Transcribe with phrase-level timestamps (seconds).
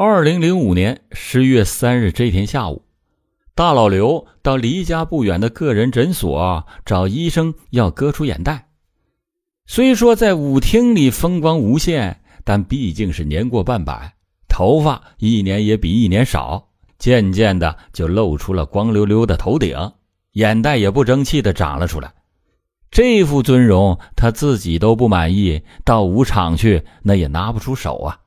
[0.00, 2.84] 二零零五年十月三日这天下午，
[3.56, 8.68] 大老刘到离家不远的个人诊所找医生要割除眼袋。
[9.66, 14.14] 虽说在舞厅里风光无限，但毕竟是年过半百，
[14.48, 19.76] 头发一年也比一年少，渐渐的就露出了光溜溜的头顶，
[20.34, 22.14] 眼袋也不争气的长了出来。
[22.92, 28.20] 这副尊容他自己都不满意，到舞场去那也拿不出手啊。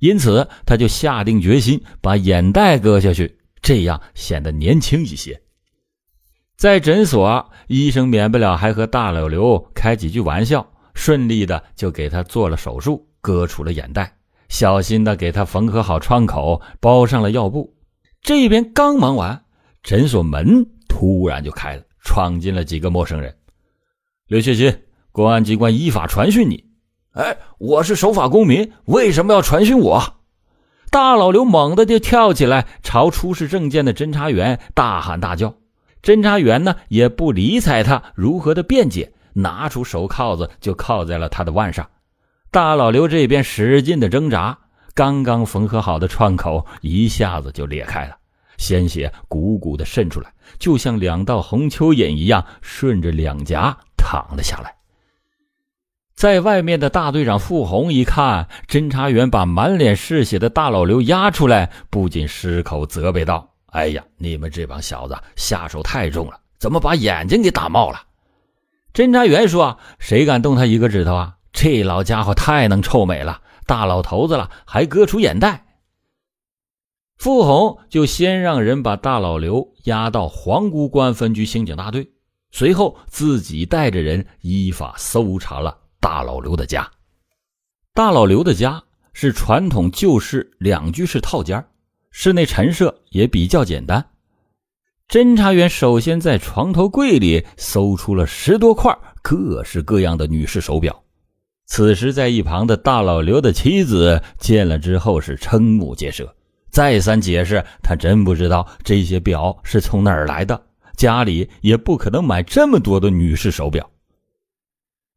[0.00, 5.40] 因此，他就下定决心把眼袋割下去，这样显得年轻一些。
[6.56, 14.14] 在诊所，医生免不了还和大老刘开几句玩笑，顺利的就给他做了手术，割除了眼袋，
[14.48, 17.74] 小心的给他缝合好创口，包上了药布。
[18.22, 19.42] 这边刚忙完，
[19.82, 23.34] 诊所门突然就开了，闯进了几个陌生人。
[24.26, 24.82] 刘学新，
[25.12, 26.69] 公安机关依法传讯你。
[27.12, 30.14] 哎，我是守法公民，为什么要传讯我？
[30.90, 35.52] 大老刘猛地就跳起来，朝出示证件的侦查员大喊大叫。
[36.02, 41.88] 侦查员呢，也不理睬他如何的辩解，拿出手铐子就铐在了他的腕上。
[42.52, 44.56] 大老刘这边使劲的挣扎，
[44.94, 48.16] 刚刚缝合好的创口一下子就裂开了，
[48.56, 54.72] 鲜血鼓鼓的渗出来，就像两道红蚯蚓一样，顺着两颊淌了下来。
[56.20, 68.02] 在外面的大队长傅红一看，侦查员把满脸是血的大老刘押出来，不仅失口责备道：“哎呀，你们这帮小子下手太重了，怎么把眼睛给打冒了？”
[68.92, 71.36] 侦查员说：“谁敢动他一个指头啊？
[71.54, 75.78] 这老家伙太能臭美了，大老头子了还割出眼袋。”
[77.16, 82.10] 傅红就先让人把大老刘押到皇姑关分局刑警大队，
[82.50, 85.78] 随后自己带着人依法搜查了。
[86.02, 86.90] 大老刘的家，
[87.92, 91.62] 大老刘的家是传统旧式两居室套间，
[92.10, 94.02] 室内陈设也比较简单。
[95.10, 101.04] 侦查员首先在床头柜里搜出了十多块各式各样的女士手表。
[101.66, 106.34] 此时，在一旁的大老刘的妻子见了之后是瞠目结舌，
[106.70, 110.62] 再三解释，他真不知道这些表是从哪儿来的，
[110.96, 113.88] 家里也不可能买这么多的女士手表。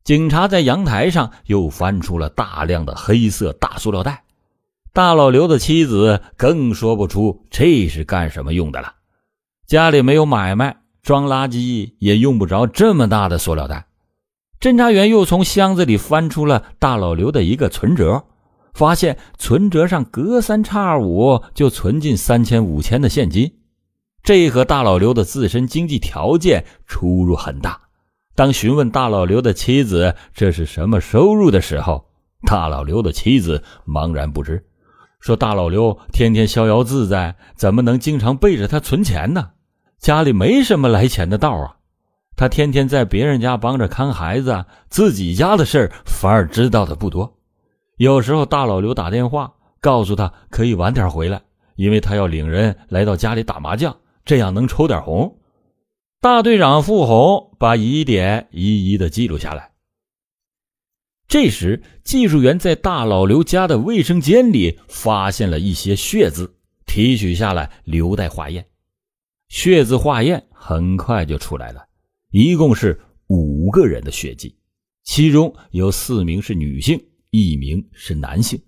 [0.03, 4.23] 警察在阳台上又翻出了大量的黑色大塑料袋，
[4.91, 8.95] 大老刘的妻子更说不出这是干什么用的了。
[9.65, 13.87] 家里没有买卖，装垃圾也用不着这么大的塑料袋。
[14.59, 18.25] 侦查员又从箱子里翻出了大老刘的一个存折，
[18.73, 23.53] 发现存折上隔三差五就存进三千五千的现金，
[24.21, 27.82] 这和大老刘的自身经济条件出入很大。
[28.35, 32.05] 当询问大老刘的妻子这是什么收入的时候，
[32.47, 34.65] 大老刘的妻子茫然不知，
[35.19, 39.51] 说：“大老刘天天逍遥自在，怎么能经常背着他存钱呢？
[39.99, 41.77] 家里没什么来钱的道啊！
[42.35, 47.37] 他天天在别人家帮着看孩子，自己家的事反而知道的不多。
[47.97, 51.39] 有时候大老刘打电话告诉他可以晚点回来，
[51.75, 53.95] 因为他要领人来到家里打麻将，
[54.25, 55.37] 这样能抽点红。”
[56.23, 59.73] 大队长傅红把疑点一一的记录下来。
[61.27, 68.65] 这时，技术员在大老刘家的卫生间里发现了一些血渍，提取下来留待化验。
[69.49, 71.89] 血渍化验很快就出来了，
[72.31, 74.55] 一共是五个人的血迹，
[75.03, 76.97] 其中有四名是女性，
[77.31, 78.63] 一名是男性。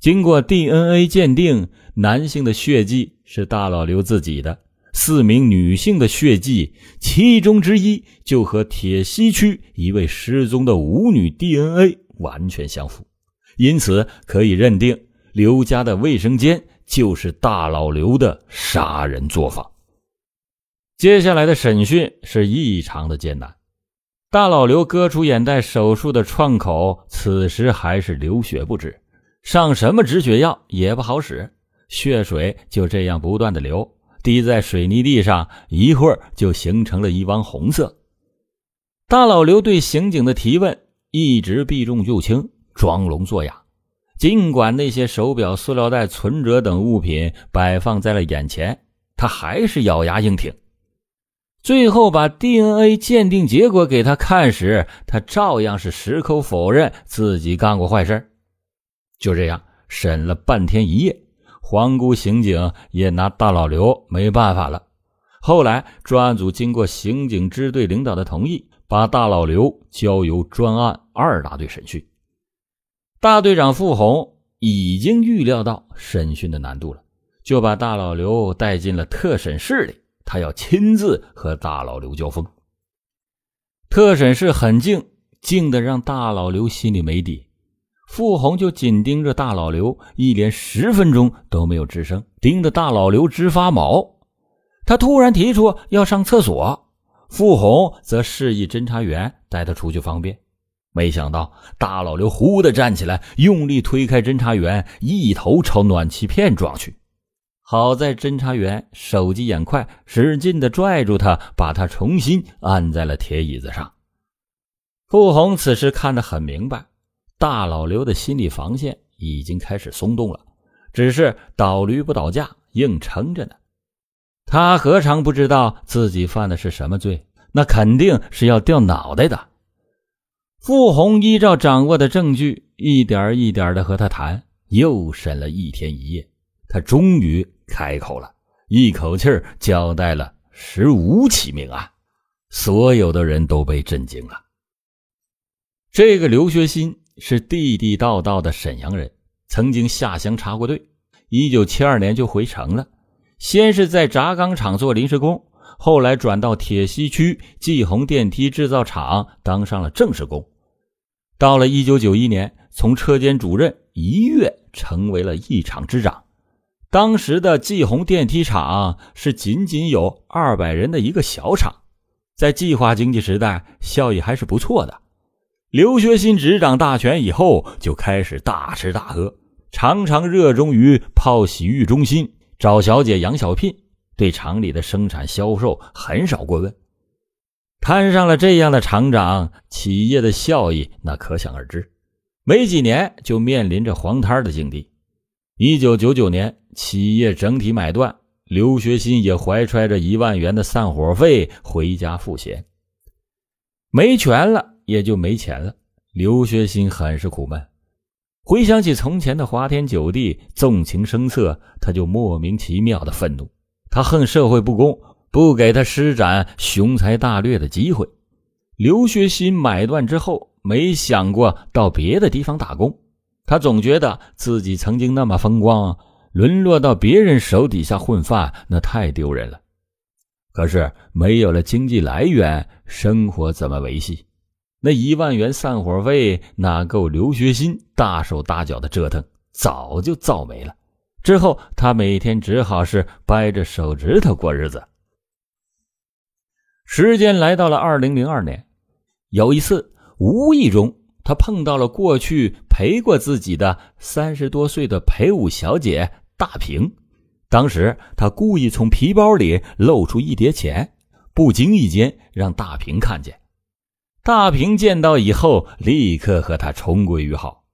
[0.00, 4.64] 经过 DNA 鉴定，男性的血迹是大老刘自己的。
[4.92, 13.06] 四名女性的血迹，其中之一就和铁西区一位失踪的舞女 DNA 完全相符，
[13.56, 19.66] 因此可以认定刘家的卫生间就是大老刘的杀人作坊。
[20.98, 23.56] 接下来的审讯是异常的艰难，
[24.30, 29.00] 大老刘割除眼袋手术的创口，此时还是流血不止，
[29.42, 31.50] 上什么止血药也不好使，
[31.88, 33.90] 血水就这样不断的流。
[34.22, 37.98] 滴在水泥地上，一会儿就形成了一汪红色。
[39.08, 40.78] 大老刘对刑警的提问
[41.10, 43.62] 一直避重就轻，装聋作哑。
[44.18, 48.84] 尽管那些手表、塑料袋、存折等物品摆放在了眼前，
[49.16, 50.54] 他还是咬牙硬挺。
[51.60, 58.30] 最后把 DNA 鉴定结果给他看时，他照样是矢口否认自己干过坏事。
[59.18, 61.22] 就这样审了半天一夜。
[61.64, 64.88] 皇姑刑警也拿大老刘没办法了。
[65.40, 72.06] 后来专案组经过刑警支队领导的同意，把大老刘交由专案二大队审讯。
[73.20, 77.02] 大队长傅红已经预料到审讯的难度了，
[77.42, 79.94] 就把大老刘带进了特审室里，
[80.24, 82.44] 他要亲自和大老刘交锋。
[83.88, 85.06] 特审室很静，
[85.40, 87.46] 静的让大老刘心里没底。
[88.12, 94.06] 傅红就紧盯着大老刘，一连十分钟都没有吱声，盯得大老刘直发毛。
[94.84, 96.90] 他突然提出要上厕所，
[97.30, 100.38] 傅红则示意侦查员带他出去方便。
[100.92, 106.98] 没想到大老刘忽地站起来，用力推开侦查员，一头朝暖气片撞去。
[107.62, 113.90] 好在侦查员手疾眼快，使劲的拽住他，把他重新按在了铁椅子上。
[115.08, 116.84] 傅红此时看得很明白，
[117.42, 120.38] 大老刘的心理防线已经开始松动了，
[120.92, 123.56] 只是倒驴不倒架，硬撑着呢。
[124.46, 127.26] 他何尝不知道自己犯的是什么罪？
[127.50, 129.48] 那肯定是要掉脑袋的。
[130.60, 136.28] 傅红依照掌握的证据，一点一点的和他谈，又审了一天一夜，
[136.68, 137.44] 他终于。
[137.66, 138.32] 开口了，
[138.68, 139.28] 一口气
[139.58, 141.90] 交代了十五起命案，
[142.50, 144.44] 所有的人都被震惊了。
[145.90, 149.08] 这个刘学新是地地道道的沈阳人，
[149.46, 150.88] 曾经下乡插过队，
[151.28, 152.88] 一九七二年就回城了。
[153.38, 155.44] 先是在轧钢厂做临时工，
[155.78, 160.48] 后来转到铁西区继鸿电梯制造厂当上了正式工。
[161.38, 166.24] 到了一九九一年，从车间主任一跃成为了一厂之长。
[166.90, 171.72] 当时的继鸿电梯厂是仅仅有二百人的一个小厂，
[172.36, 174.98] 在计划经济时代，效益还是不错的。
[175.72, 179.38] 刘学新执掌大权以后，就开始大吃大喝，
[179.70, 183.74] 常常热衷于泡洗浴中心、找小姐养小聘，
[184.14, 186.76] 对厂里的生产销售很少过问。
[187.80, 191.90] 摊上了这样的厂长，企业的效益那可想而知，
[192.44, 194.90] 没几年就面临着黄摊的境地。
[195.56, 196.58] 一九九九年。
[196.74, 202.64] 企业整体买断，刘学新也怀揣着一万元的散伙费回家赋闲。
[203.90, 205.74] 没权了，也就没钱了。
[206.12, 207.66] 刘学新很是苦闷，
[208.42, 213.50] 回想起从前的花天酒地、纵情声色，他就莫名其妙的愤怒。
[213.90, 215.00] 他恨社会不公，
[215.30, 218.08] 不给他施展雄才大略的机会。
[218.76, 222.98] 刘学新买断之后，没想过到别的地方打工。
[223.46, 225.98] 他总觉得自己曾经那么风光。
[226.32, 229.60] 沦落到别人手底下混饭，那太丢人了。
[230.50, 234.24] 可是没有了经济来源，生活怎么维系？
[234.84, 239.24] 那一万元散伙费哪够刘学新大手大脚的折腾？
[239.52, 240.74] 早就造没了。
[241.22, 244.82] 之后他每天只好是掰着手指头过日子。
[246.84, 248.66] 时间来到了二零零二年，
[249.28, 256.10] 有一次无意中，他碰到了过去陪过自己的三十多岁的陪舞小姐。
[256.36, 256.96] 大平，
[257.48, 260.94] 当时他故意从皮包里露出一叠钱，
[261.32, 263.38] 不经意间让大平看见。
[264.24, 267.64] 大平见到以后，立刻和他重归于好。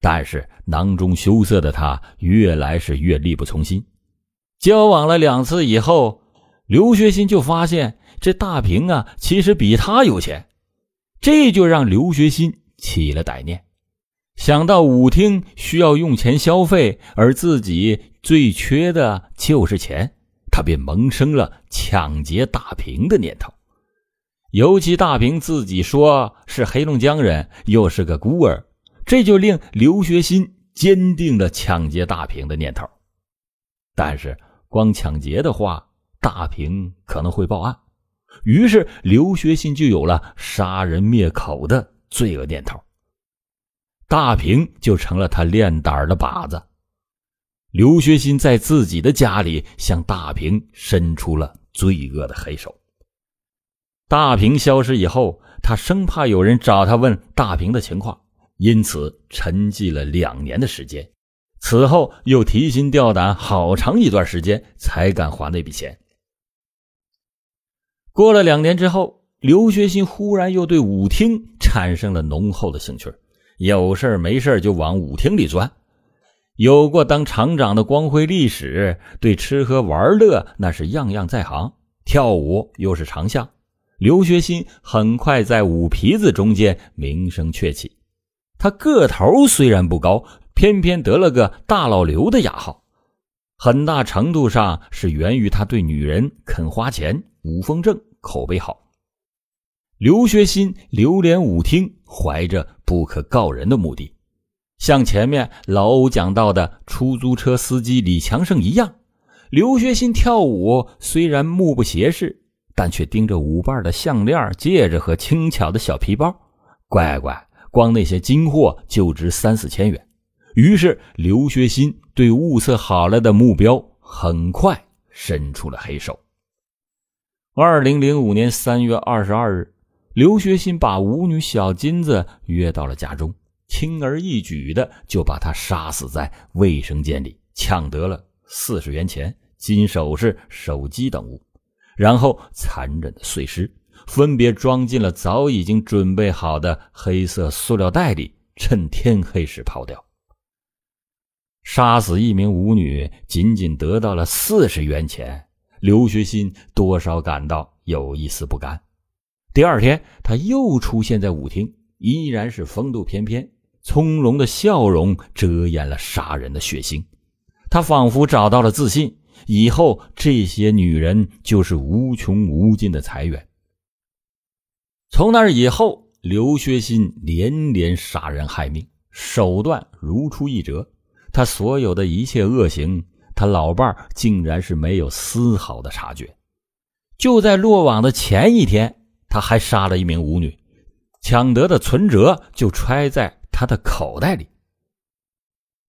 [0.00, 3.84] 但是囊中羞涩的他越来是越力不从心。
[4.60, 6.22] 交往了两次以后，
[6.66, 10.46] 刘学新就发现这大平啊，其实比他有钱，
[11.20, 13.64] 这就让刘学新起了歹念。
[14.36, 20.12] 想到舞厅需要用钱消费，而自己最缺的就是钱，
[20.52, 23.52] 他便萌生了抢劫大平的念头。
[24.50, 28.64] 尤其大平自己说是黑龙江人，又是个孤儿，
[29.04, 32.88] 这就令刘学新坚定了抢劫大平的念头。
[33.94, 34.38] 但是
[34.68, 35.86] 光抢劫的话，
[36.18, 37.76] 大平可能会报案，
[38.44, 42.80] 于是刘学新就有了杀人灭口的罪恶念头。
[44.06, 46.62] 大平就成了他练胆的靶子。
[47.70, 52.74] 刘学新在自己的家里向大平伸出了罪恶的黑手。
[54.08, 58.22] 大平消失以后，他生怕有人找他问大平的情况，
[58.56, 61.10] 因此沉寂了两年的时间。
[61.60, 65.98] 此后又提心吊胆好长一段时间，才敢还那笔钱。
[68.12, 73.12] 过了两年之后，刘学新忽然又对舞厅产生了浓厚的兴趣。
[73.58, 75.70] 有事没事就往舞厅里钻，
[76.56, 81.74] 有过当厂长的光辉历史，对吃喝玩乐那是样样在行，
[82.06, 83.50] 跳舞又是长项。
[83.98, 87.96] 刘学新很快在舞皮子中间名声鹊起。
[88.56, 90.24] 他个头虽然不高，
[90.54, 92.84] 偏偏得了个“大老刘”的雅号，
[93.56, 98.92] 很大程度上是源于他对女人肯花钱，舞风正，口碑好。
[99.96, 104.14] 刘学新流连舞厅，怀着不可告人的目的。
[104.78, 108.94] 像前面老欧讲到的出租车司机李强胜一样，
[109.50, 112.44] 刘学新跳舞虽然目不斜视，
[112.78, 116.32] 但却盯着舞伴的项链、戒指和轻巧的小皮包。
[116.86, 120.06] 乖乖，光那些金货就值三四千元。
[120.54, 124.80] 于是刘学新对物色好了的目标很快
[125.10, 126.16] 伸出了黑手。
[127.52, 129.74] 二零零五年三月二十二日，
[130.12, 133.34] 刘学新把舞女小金子约到了家中。
[133.66, 141.42] 轻而易举的就把他杀死在卫生间里，抢得了四十元钱、金首饰、手机等物，
[141.98, 143.68] 然后残忍的碎尸，
[144.06, 150.02] 分别装进了早已经准备好的黑色塑料袋里，趁天黑时抛掉。
[151.64, 155.44] 杀死一名舞女，仅仅得到了四十元钱，
[155.80, 158.80] 刘学新多少感到有一丝不甘。
[159.52, 163.50] 第二天，他又出现在舞厅，依然是风度翩翩。
[163.82, 167.04] 从容的笑容遮掩了杀人的血腥，
[167.68, 173.48] 他仿佛找到了自信，以后这些女人就是无穷无尽的财源。
[175.10, 180.90] 从那以后，刘学新连连杀人害命，手段如出一辙。
[181.32, 183.04] 他所有的一切恶行，
[183.34, 186.36] 他老伴竟然是没有丝毫的察觉。
[187.16, 190.58] 就在落网的前一天，他还杀了一名舞女，
[191.20, 193.36] 抢得的存折就揣在。
[193.50, 194.46] 他的口袋里，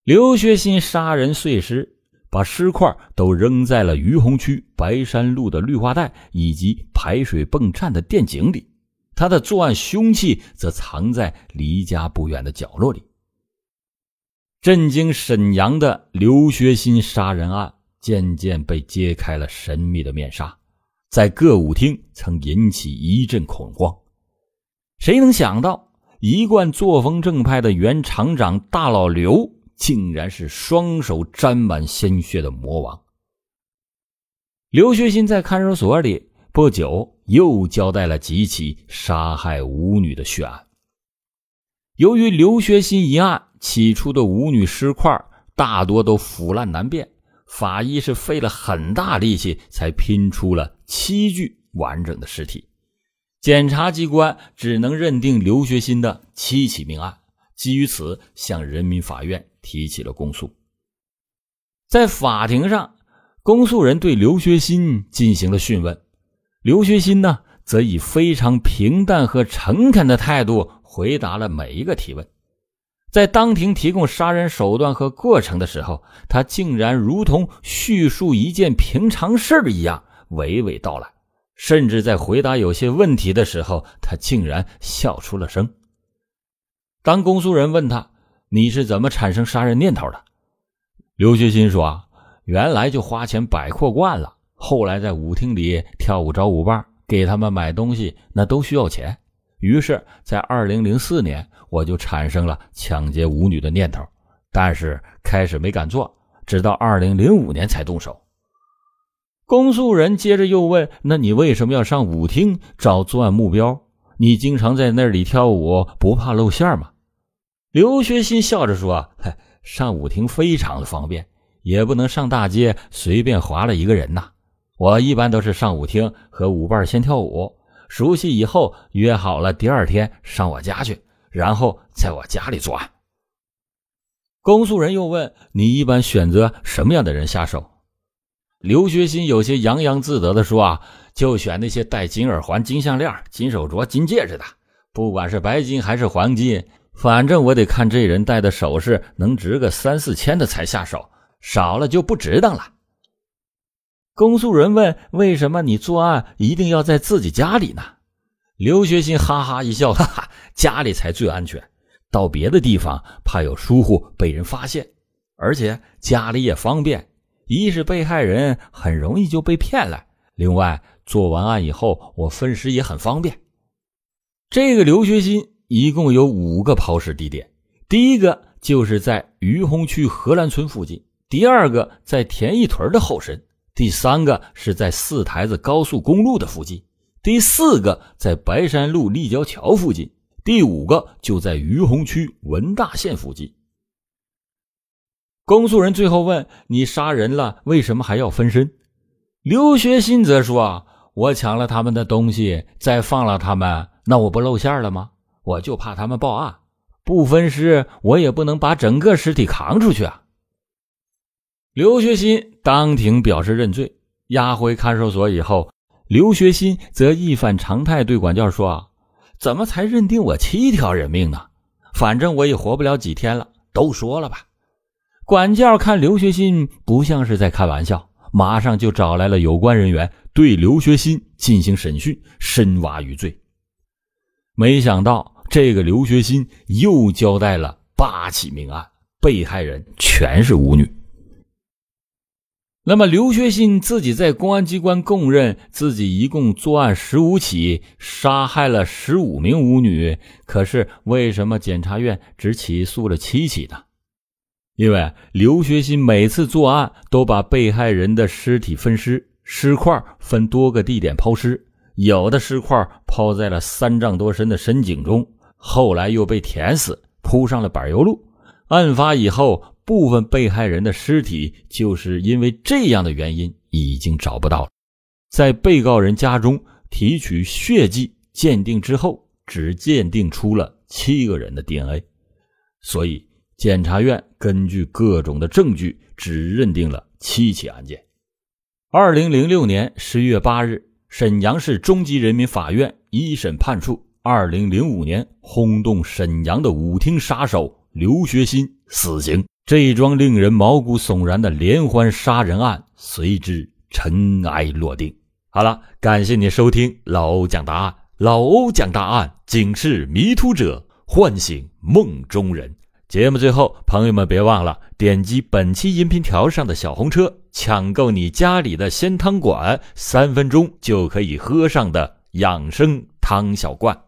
[0.03, 1.98] 刘学新杀人碎尸，
[2.29, 8.67] 把尸块都扔在了于洪区白山路的绿化带以及排水泵站的电井里。
[9.15, 13.03] 他的作案凶器则藏在离家不远的角落里。
[14.61, 20.57] 震惊沈阳的刘学新杀人案渐渐被揭开了神秘的面纱，
[21.09, 23.93] 在歌舞厅曾引起一阵恐慌。
[24.99, 25.87] 谁能想到？
[26.21, 33.01] 一贯作风正派的原厂长大老刘，竟然是双手沾满鲜血的魔王。
[34.69, 40.67] 刘学新在看守所里不久，又交代了几起杀害舞女的血案。
[41.95, 45.11] 由于刘学新一案起初的舞女尸块
[45.55, 47.09] 大多都腐烂难辨，
[47.47, 52.69] 法医是费了很大力气才拼出了七具完整的尸体。
[53.41, 57.19] 检察机关只能认定刘学新的七起命案，
[57.55, 60.55] 基于此向人民法院提起了公诉。
[61.87, 62.95] 在法庭上，
[63.41, 66.01] 公诉人对刘学新进行了讯问，
[66.61, 72.27] 刘学新呢，则以非常平淡和诚恳的态度回答了每一个提问。
[73.11, 81.11] 在当庭提供杀人手段和过程的时候，他竟然如同叙述一件平常事儿一样娓娓道来。
[81.55, 85.73] 甚至在回答有些问题的时候，他竟然笑出了声。
[87.01, 88.11] 当公诉人问他
[88.49, 90.21] ：“你是怎么产生杀人念头的？”
[91.15, 92.05] 刘学新说：“啊，
[92.45, 99.17] 原来就花钱摆阔惯了，后来在舞厅里跳舞找舞伴，给他们买东西，那都需要钱。
[99.59, 104.01] 于是，在二零零四年，我就产生了抢劫舞女的念头，
[104.51, 106.15] 但是开始没敢做，
[106.45, 108.21] 直到二零零五年才动手。”
[109.45, 113.81] 公诉人接着又问：“那你为什么要上舞厅找作案目标？
[114.17, 116.91] 你经常在那里跳舞，不怕露馅吗？”
[117.71, 119.11] 刘学新笑着说
[119.61, 121.27] ：“上舞厅非常的方便，
[121.61, 124.31] 也不能上大街随便划了一个人呐。
[124.79, 130.99] 我一般都是上舞厅和舞伴先跳舞，熟悉以后约好了第二天上我家去，
[131.29, 132.89] 然后在我家里作案。”
[134.41, 137.69] 公诉人又问：“你一般选择什么样的人下手？”
[138.57, 140.81] 刘学新有些洋洋自得的说：“啊，
[141.13, 144.43] 就选那些戴金耳环、金项链、金手镯、金戒指的，
[144.91, 146.65] 不管是白金还是黄金，
[146.99, 152.73] 反正我得看这人戴的首饰能值个三四千的才下手，少了就不值当了。”
[154.13, 157.81] 公诉人问：“为什么你作案一定要在自己家里呢？”
[158.57, 161.63] 刘学新哈哈一笑：“哈哈，家里才最安全，
[162.11, 164.85] 到别的地方怕有疏忽被人发现，
[165.37, 167.07] 而且家里也方便。”
[167.47, 173.39] 一是被害人很容易就被骗了，另外做完案以后我分尸也很方便。
[174.51, 177.47] 这个刘学新一共有五个抛尸地点，
[177.87, 180.99] 第一个就是在于洪区荷兰村附近，
[181.29, 183.39] 第二个在田义屯的后身，
[183.75, 186.83] 第三个是在四台子高速公路的附近，
[187.21, 190.11] 第四个在白山路立交桥附近，
[190.43, 193.53] 第五个就在于洪区文大县附近。
[195.45, 198.71] 公诉人最后问：“你杀人了，为什么还要分身？”
[199.43, 205.11] 刘学新则说：“我抢了他们的东西，再放了他们，那我不露馅了吗？
[205.49, 206.57] 我就怕他们报案，
[207.03, 210.21] 不分尸，我也不能把整个尸体扛出去啊！
[211.73, 213.95] 刘学新当庭表示认罪，
[214.27, 215.71] 押回看守所以后，
[216.07, 218.87] 刘学新则一反常态对管教说：“啊，
[219.39, 221.47] 怎么才认定我七条人命呢？
[221.95, 224.45] 反正我也活不了几天了，都说了吧。”
[225.25, 233.35] 管教看刘学新不像是在开玩笑，马上就找来了有关人员对刘学新进行审讯，深挖余罪。
[234.55, 238.85] 没想到这个刘学新又交代了八起命案，
[239.19, 240.93] 被害人全是舞女。
[242.85, 250.17] 那么，刘学新自己在公安机关供认，自己一共作案十五起，杀害了十五名舞女。
[250.45, 253.83] 可是，为什么检察院只起诉了七起呢？
[254.75, 265.27] 因为刘学新每次作案都把被害人的尸体分尸，尸块分多个地点抛尸，有的尸块抛在了三丈多深的深井中，
[265.61, 268.25] 后来又被填死，铺上了柏油路。
[268.69, 269.63] 案发以后。
[269.89, 274.69] 部分被害人的尸体就是因为这样的原因已经找不到了。
[275.31, 282.03] 在被告人家中提取血迹鉴定之后，只鉴定出了七个人的 DNA，
[282.81, 287.99] 所以检察院根据各种的证据，只认定了七起案件。
[288.91, 299.43] 二零零六年十月八日，沈阳市中级人民法院一审判处二零零五年轰动沈阳的舞厅杀手刘学新死刑。
[299.65, 305.11] 这一桩令人毛骨悚然的连环杀人案随之尘埃落定。
[305.49, 307.95] 好了，感谢你收听老欧讲答案。
[308.19, 312.75] 老欧讲答案，警示迷途者，唤醒梦中人。
[313.07, 323.99] 节目最后，朋友们别忘了点击本期音频条上的小红车，抢购你家里的鲜汤馆，三分钟就可以喝上的养生汤小罐。